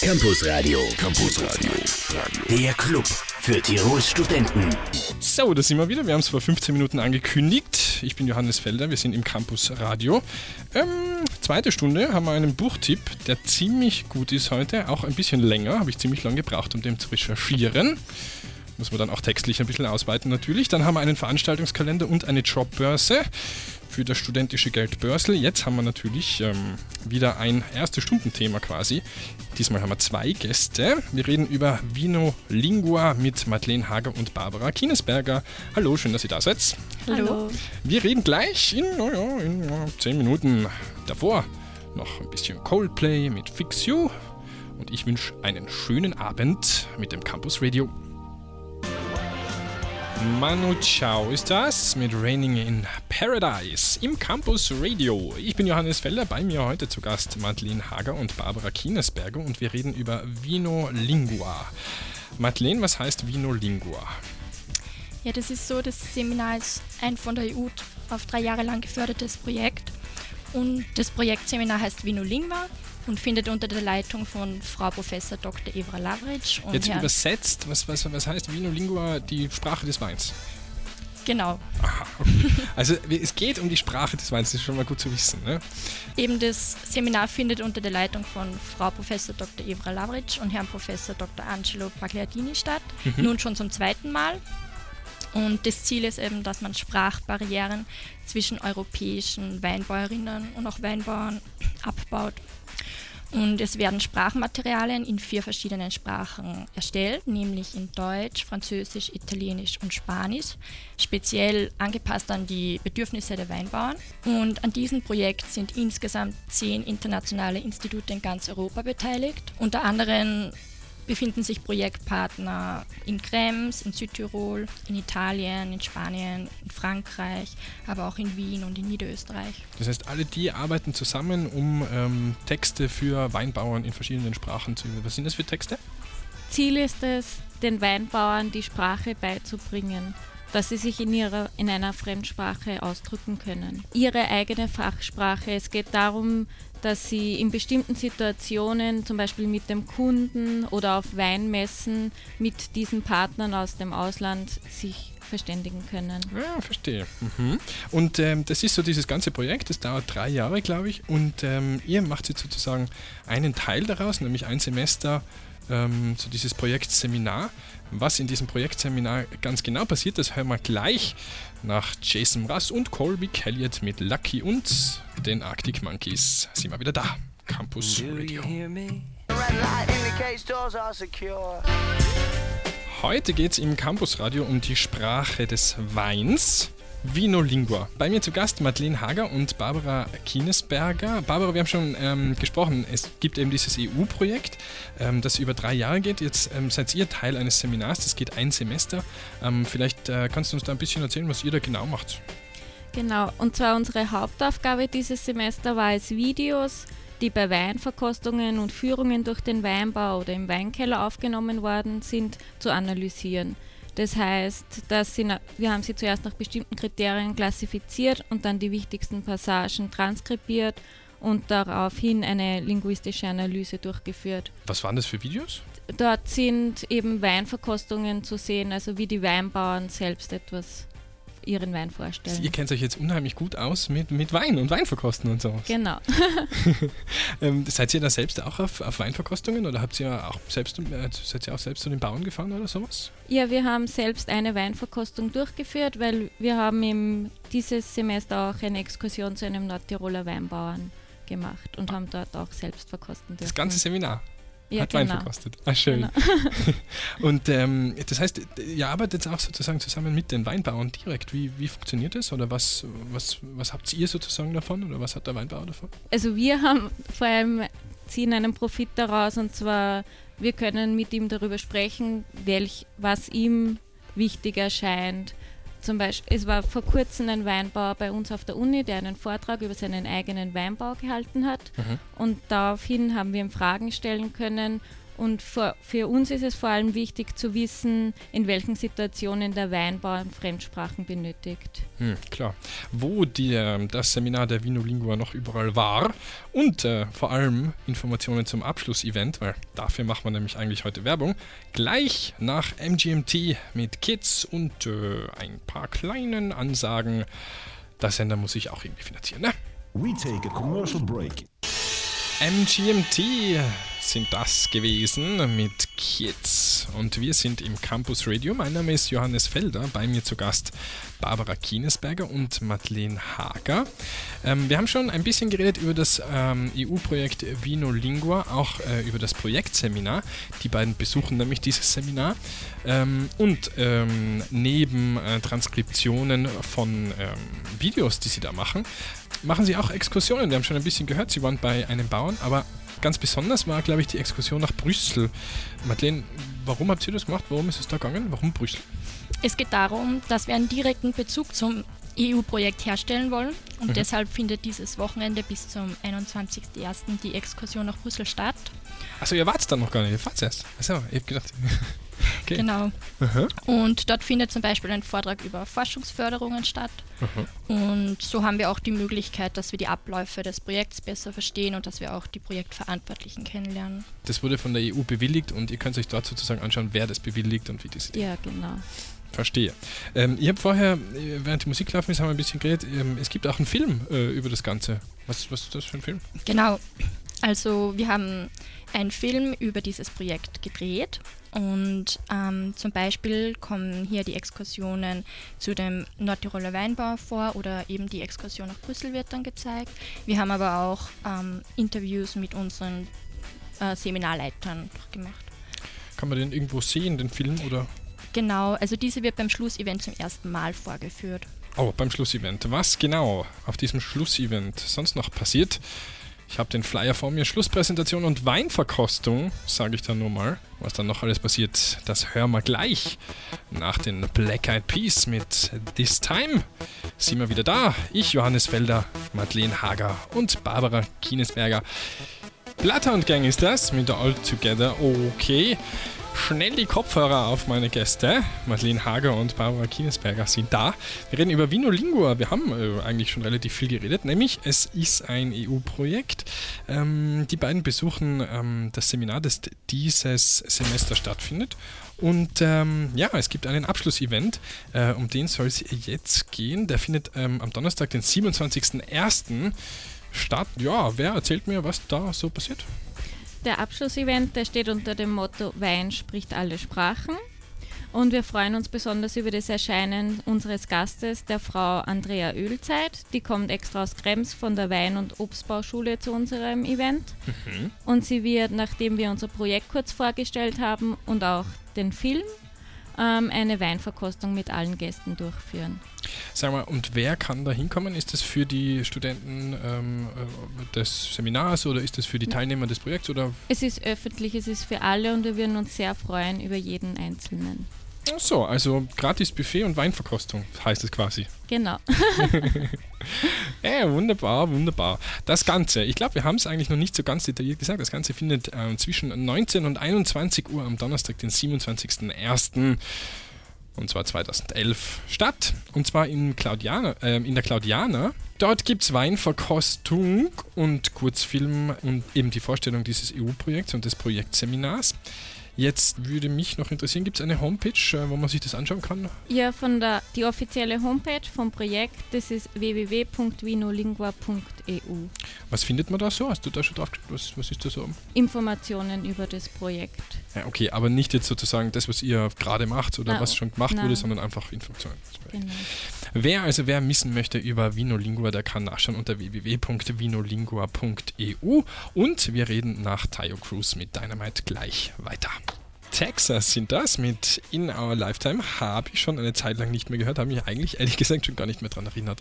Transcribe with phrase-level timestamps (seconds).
[0.00, 0.78] Campus Radio.
[0.96, 1.72] Campus Radio.
[2.48, 4.70] Der Club für Tirols Studenten.
[5.18, 6.06] So, da sind wir wieder.
[6.06, 7.98] Wir haben es vor 15 Minuten angekündigt.
[8.02, 10.22] Ich bin Johannes Felder, wir sind im Campus Radio.
[10.74, 10.86] Ähm,
[11.40, 14.88] zweite Stunde haben wir einen Buchtipp, der ziemlich gut ist heute.
[14.88, 17.98] Auch ein bisschen länger, habe ich ziemlich lange gebraucht, um den zu recherchieren.
[18.76, 20.68] Muss man dann auch textlich ein bisschen ausweiten natürlich.
[20.68, 23.24] Dann haben wir einen Veranstaltungskalender und eine Jobbörse
[23.88, 25.34] für das studentische Geld Börsel.
[25.34, 26.74] Jetzt haben wir natürlich ähm,
[27.08, 29.02] wieder ein erste Stundenthema quasi.
[29.58, 31.02] Diesmal haben wir zwei Gäste.
[31.12, 35.42] Wir reden über Vino Lingua mit Madeleine Hager und Barbara Kienesberger.
[35.74, 36.76] Hallo, schön, dass ihr da seid.
[37.06, 37.50] Hallo.
[37.84, 40.66] Wir reden gleich in, naja, in ja, 10 Minuten
[41.06, 41.44] davor
[41.94, 44.08] noch ein bisschen Coldplay mit Fix You.
[44.78, 47.90] Und ich wünsche einen schönen Abend mit dem Campus Radio.
[50.24, 55.32] Manu Chao ist das mit Raining in Paradise im Campus Radio.
[55.36, 59.60] Ich bin Johannes Feller, bei mir heute zu Gast Madeleine Hager und Barbara Kienesberger und
[59.60, 61.66] wir reden über Vino Lingua.
[62.36, 64.02] Madeleine, was heißt Vino Lingua?
[65.22, 67.68] Ja, das ist so, das Seminar ist ein von der EU
[68.10, 69.92] auf drei Jahre lang gefördertes Projekt
[70.52, 72.66] und das Projektseminar heißt Vino Lingua
[73.08, 75.74] und findet unter der Leitung von Frau Professor Dr.
[75.74, 80.00] Evra Lavric und Jetzt Herrn übersetzt, was, was, was heißt Vino Lingua, die Sprache des
[80.00, 80.32] Weins?
[81.24, 81.58] Genau.
[81.82, 82.50] Aha, okay.
[82.74, 85.42] Also es geht um die Sprache des Weins, das ist schon mal gut zu wissen.
[85.44, 85.60] Ne?
[86.16, 89.66] Eben das Seminar findet unter der Leitung von Frau Professor Dr.
[89.66, 91.44] Evra Lavric und Herrn Professor Dr.
[91.46, 92.82] Angelo Pagliardini statt.
[93.18, 94.40] Nun schon zum zweiten Mal.
[95.34, 97.84] Und das Ziel ist eben, dass man Sprachbarrieren
[98.24, 101.42] zwischen europäischen Weinbäuerinnen und auch Weinbauern
[101.82, 102.34] abbaut.
[103.30, 109.92] Und es werden Sprachmaterialien in vier verschiedenen Sprachen erstellt, nämlich in Deutsch, Französisch, Italienisch und
[109.92, 110.56] Spanisch,
[110.96, 113.96] speziell angepasst an die Bedürfnisse der Weinbauern.
[114.24, 119.52] Und an diesem Projekt sind insgesamt zehn internationale Institute in ganz Europa beteiligt.
[119.58, 120.50] Unter anderem
[121.08, 127.56] befinden sich Projektpartner in Krems, in Südtirol, in Italien, in Spanien, in Frankreich,
[127.88, 129.64] aber auch in Wien und in Niederösterreich.
[129.78, 134.86] Das heißt, alle die arbeiten zusammen, um ähm, Texte für Weinbauern in verschiedenen Sprachen zu
[135.02, 135.78] Was sind das für Texte?
[136.50, 140.14] Ziel ist es, den Weinbauern die Sprache beizubringen,
[140.52, 143.84] dass sie sich in, ihrer, in einer Fremdsprache ausdrücken können.
[143.92, 145.52] Ihre eigene Fachsprache.
[145.52, 146.46] Es geht darum,
[146.82, 153.02] dass sie in bestimmten Situationen, zum Beispiel mit dem Kunden oder auf Weinmessen, mit diesen
[153.02, 156.20] Partnern aus dem Ausland sich verständigen können.
[156.34, 157.06] Ja, verstehe.
[157.36, 157.60] Mhm.
[157.90, 161.02] Und ähm, das ist so dieses ganze Projekt, das dauert drei Jahre, glaube ich.
[161.08, 162.88] Und ähm, ihr macht jetzt sozusagen
[163.26, 165.22] einen Teil daraus, nämlich ein Semester,
[165.70, 167.50] ähm, so dieses Projektseminar.
[167.90, 171.16] Was in diesem Projektseminar ganz genau passiert, das hören wir gleich
[171.62, 176.48] nach Jason Russ und Colby Kelliot mit Lucky und den Arctic Monkeys.
[176.52, 177.16] Sind wir wieder da.
[177.46, 178.42] Campus Radio.
[183.00, 186.70] Heute geht es im Campusradio um die Sprache des Weins.
[187.04, 187.88] Vino Lingua.
[187.96, 191.22] Bei mir zu Gast Madeleine Hager und Barbara Kienesberger.
[191.22, 194.58] Barbara, wir haben schon ähm, gesprochen, es gibt eben dieses EU-Projekt,
[194.98, 196.20] ähm, das über drei Jahre geht.
[196.20, 199.04] Jetzt ähm, seid ihr Teil eines Seminars, das geht ein Semester.
[199.42, 202.20] Ähm, vielleicht äh, kannst du uns da ein bisschen erzählen, was ihr da genau macht.
[202.92, 206.86] Genau, und zwar unsere Hauptaufgabe dieses Semester war es, Videos,
[207.20, 212.72] die bei Weinverkostungen und Führungen durch den Weinbau oder im Weinkeller aufgenommen worden sind, zu
[212.72, 213.54] analysieren.
[213.98, 215.26] Das heißt, dass sie,
[215.56, 220.80] wir haben sie zuerst nach bestimmten Kriterien klassifiziert und dann die wichtigsten Passagen transkribiert
[221.18, 224.52] und daraufhin eine linguistische Analyse durchgeführt.
[224.68, 225.62] Was waren das für Videos?
[225.96, 230.86] Dort sind eben Weinverkostungen zu sehen, also wie die Weinbauern selbst etwas
[231.48, 232.42] ihren Wein vorstellen.
[232.42, 235.58] Ihr kennt euch jetzt unheimlich gut aus mit, mit Wein und Weinverkosten und so.
[235.66, 235.98] Genau.
[237.40, 241.08] Ähm, seid ihr da selbst auch auf, auf Weinverkostungen oder habt ihr auch selbst, äh,
[241.12, 243.12] seid ihr auch selbst zu den Bauern gefahren oder sowas?
[243.28, 248.80] Ja, wir haben selbst eine Weinverkostung durchgeführt, weil wir haben im, dieses Semester auch eine
[248.80, 250.90] Exkursion zu einem Nordtiroler Weinbauern
[251.26, 253.44] gemacht und haben dort auch selbst verkosten dürfen.
[253.44, 254.22] Das ganze Seminar
[254.70, 255.20] ja, hat Wein genau.
[255.20, 255.56] verkostet.
[255.64, 256.00] Ah, schön.
[256.00, 256.76] Genau.
[257.28, 261.32] Und ähm, das heißt, ihr arbeitet auch sozusagen zusammen mit den Weinbauern direkt.
[261.32, 262.32] Wie, wie funktioniert das?
[262.32, 264.84] Oder was, was, was habt ihr sozusagen davon?
[264.84, 265.88] Oder was hat der Weinbauer davon?
[266.10, 267.62] Also wir haben vor allem
[268.06, 270.04] ziehen einen Profit daraus und zwar
[270.38, 273.78] wir können mit ihm darüber sprechen, welch, was ihm
[274.14, 275.34] wichtig erscheint.
[275.80, 279.16] Zum Beispiel, es war vor kurzem ein Weinbauer bei uns auf der Uni, der einen
[279.16, 281.72] Vortrag über seinen eigenen Weinbau gehalten hat.
[281.76, 281.98] Mhm.
[282.16, 284.80] Und daraufhin haben wir ihm Fragen stellen können
[285.18, 289.72] Und für, für uns ist es vor allem wichtig zu wissen, in welchen Situationen der
[289.72, 291.82] Weinbau Fremdsprachen benötigt.
[291.98, 292.54] Hm, klar.
[292.92, 296.14] Wo die, äh, das Seminar der Vinolingua noch überall war
[296.52, 301.34] und äh, vor allem Informationen zum Abschlussevent, weil dafür macht man nämlich eigentlich heute Werbung,
[301.72, 307.24] gleich nach MGMT mit Kids und äh, ein paar kleinen Ansagen.
[308.00, 309.52] Der Sender muss sich auch irgendwie finanzieren, ne?
[309.94, 311.44] We take a commercial break.
[312.40, 313.58] MGMT
[314.08, 316.88] sind das gewesen mit Kids.
[316.96, 318.54] Und wir sind im Campus Radio.
[318.54, 319.84] Mein Name ist Johannes Felder.
[319.92, 320.72] Bei mir zu Gast
[321.20, 323.86] Barbara Kienesberger und Madeleine Hager.
[324.44, 329.02] Ähm, wir haben schon ein bisschen geredet über das ähm, EU-Projekt Vino Lingua, auch äh,
[329.02, 330.22] über das Projektseminar.
[330.62, 332.34] Die beiden besuchen nämlich dieses Seminar.
[332.86, 337.38] Ähm, und ähm, neben äh, Transkriptionen von ähm,
[337.78, 338.84] Videos, die sie da machen,
[339.42, 340.48] machen sie auch Exkursionen.
[340.48, 342.64] Wir haben schon ein bisschen gehört, sie waren bei einem Bauern, aber
[343.00, 345.30] ganz besonders war, glaube ich, die Exkursion nach Brüssel.
[345.86, 346.22] Madeleine,
[346.64, 347.44] warum habt ihr das gemacht?
[347.48, 348.26] Warum ist es da gegangen?
[348.30, 348.80] Warum Brüssel?
[349.42, 351.84] Es geht darum, dass wir einen direkten Bezug zum
[352.18, 353.94] EU-Projekt herstellen wollen und Mhm.
[353.94, 357.18] deshalb findet dieses Wochenende bis zum 21.01.
[357.22, 358.56] die Exkursion nach Brüssel statt.
[359.20, 360.64] Achso, ihr wart dann noch gar nicht, ihr fahrt erst.
[360.78, 361.52] Achso, ich hab gedacht.
[362.48, 362.56] Okay.
[362.56, 362.90] Genau.
[363.20, 363.46] Aha.
[363.66, 366.90] Und dort findet zum Beispiel ein Vortrag über Forschungsförderungen statt.
[367.68, 371.74] Und so haben wir auch die Möglichkeit, dass wir die Abläufe des Projekts besser verstehen
[371.74, 374.04] und dass wir auch die Projektverantwortlichen kennenlernen.
[374.24, 377.20] Das wurde von der EU bewilligt und ihr könnt euch dort sozusagen anschauen, wer das
[377.20, 378.76] bewilligt und wie das Ja, genau.
[379.32, 379.74] Verstehe.
[380.14, 382.84] Ähm, ich habe vorher, äh, während die Musik laufen ist, haben wir ein bisschen geredet.
[382.84, 385.00] Ähm, es gibt auch einen Film äh, über das Ganze.
[385.26, 386.20] Was, was ist das für ein Film?
[386.46, 386.80] Genau.
[387.42, 388.48] Also wir haben
[388.92, 391.20] einen Film über dieses Projekt gedreht
[391.52, 395.24] und ähm, zum Beispiel kommen hier die Exkursionen
[395.58, 399.90] zu dem Nordtiroler Weinbau vor oder eben die Exkursion nach Brüssel wird dann gezeigt.
[400.26, 403.08] Wir haben aber auch ähm, Interviews mit unseren
[403.80, 405.44] äh, Seminarleitern gemacht.
[406.16, 407.60] Kann man den irgendwo sehen, den Film?
[407.66, 407.86] Oder?
[408.32, 411.46] Genau, also diese wird beim Schlussevent zum ersten Mal vorgeführt.
[411.76, 412.70] Oh, beim Schlussevent.
[412.70, 415.80] Was genau auf diesem Schlussevent sonst noch passiert?
[416.50, 417.44] Ich habe den Flyer vor mir.
[417.44, 420.58] Schlusspräsentation und Weinverkostung, sage ich dann nur mal.
[420.80, 423.18] Was dann noch alles passiert, das hören wir gleich.
[423.70, 426.64] Nach den Black Eyed Peas mit This Time
[427.18, 427.94] sind wir wieder da.
[428.12, 429.04] Ich, Johannes Felder,
[429.34, 431.82] Madeleine Hager und Barbara Kienesberger.
[432.78, 434.94] Blatter und Gang ist das mit der All Together.
[435.34, 435.76] Okay.
[436.46, 438.42] Schnell die Kopfhörer auf meine Gäste.
[438.66, 440.94] Madeleine Hager und Barbara Kienesberger sind da.
[441.28, 442.38] Wir reden über Vinolingua.
[442.38, 446.44] Wir haben äh, eigentlich schon relativ viel geredet, nämlich es ist ein EU-Projekt.
[446.88, 451.76] Ähm, die beiden besuchen ähm, das Seminar, das dieses Semester stattfindet.
[452.16, 454.60] Und ähm, ja, es gibt einen Abschlussevent,
[454.92, 456.86] äh, um den soll es jetzt gehen.
[456.86, 459.72] Der findet ähm, am Donnerstag, den 27.01.
[460.32, 460.68] statt.
[460.78, 462.84] Ja, wer erzählt mir, was da so passiert?
[463.64, 467.34] Der Abschlussevent, der steht unter dem Motto Wein spricht alle Sprachen.
[468.12, 473.24] Und wir freuen uns besonders über das Erscheinen unseres Gastes, der Frau Andrea Ölzeit.
[473.34, 477.34] Die kommt extra aus Krems von der Wein- und Obstbauschule zu unserem Event.
[478.06, 481.66] Und sie wird, nachdem wir unser Projekt kurz vorgestellt haben und auch
[481.96, 482.44] den Film,
[483.18, 486.00] ähm, eine Weinverkostung mit allen Gästen durchführen.
[486.54, 488.14] Sag mal, und wer kann da hinkommen?
[488.14, 492.86] Ist das für die Studenten ähm, äh, des Seminars oder ist das für die Teilnehmer
[492.86, 493.30] des Projekts?
[493.30, 493.52] Oder?
[493.68, 497.16] Es ist öffentlich, es ist für alle und wir würden uns sehr freuen über jeden
[497.18, 497.86] Einzelnen.
[498.34, 501.46] Ach so, also gratis Buffet und Weinverkostung heißt es quasi.
[501.68, 501.98] Genau.
[503.82, 505.18] Ja, wunderbar, wunderbar.
[505.44, 508.00] Das Ganze, ich glaube, wir haben es eigentlich noch nicht so ganz detailliert gesagt.
[508.00, 512.96] Das Ganze findet ähm, zwischen 19 und 21 Uhr am Donnerstag, den 27.01.
[513.96, 515.74] und zwar 2011 statt.
[515.92, 518.32] Und zwar in, Claudiana, ähm, in der Claudiana.
[518.58, 525.14] Dort gibt es Weinverkostung und Kurzfilm und eben die Vorstellung dieses EU-Projekts und des Projektseminars.
[525.78, 529.00] Jetzt würde mich noch interessieren, gibt es eine Homepage, äh, wo man sich das anschauen
[529.00, 529.28] kann?
[529.46, 535.14] Ja, von der die offizielle Homepage vom Projekt, das ist www.vinolingua.eu.
[535.70, 536.50] Was findet man da so?
[536.50, 537.10] Hast du da schon drauf?
[537.28, 538.08] Was, was ist da so?
[538.34, 540.20] Informationen über das Projekt.
[540.58, 543.70] Ja, okay, aber nicht jetzt sozusagen das, was ihr gerade macht oder Na, was schon
[543.72, 544.04] gemacht nein.
[544.04, 545.16] wurde, sondern einfach Informationen.
[545.50, 545.66] Genau.
[546.34, 551.82] Wer also wer wissen möchte über Vinolingua, der kann nachschauen unter www.vinolingua.eu
[552.14, 555.50] und wir reden nach Tayo Cruz mit Dynamite gleich weiter.
[556.10, 558.62] Texas sind das mit In Our Lifetime.
[558.80, 561.56] Habe ich schon eine Zeit lang nicht mehr gehört, habe mich eigentlich ehrlich gesagt schon
[561.56, 562.40] gar nicht mehr daran erinnert.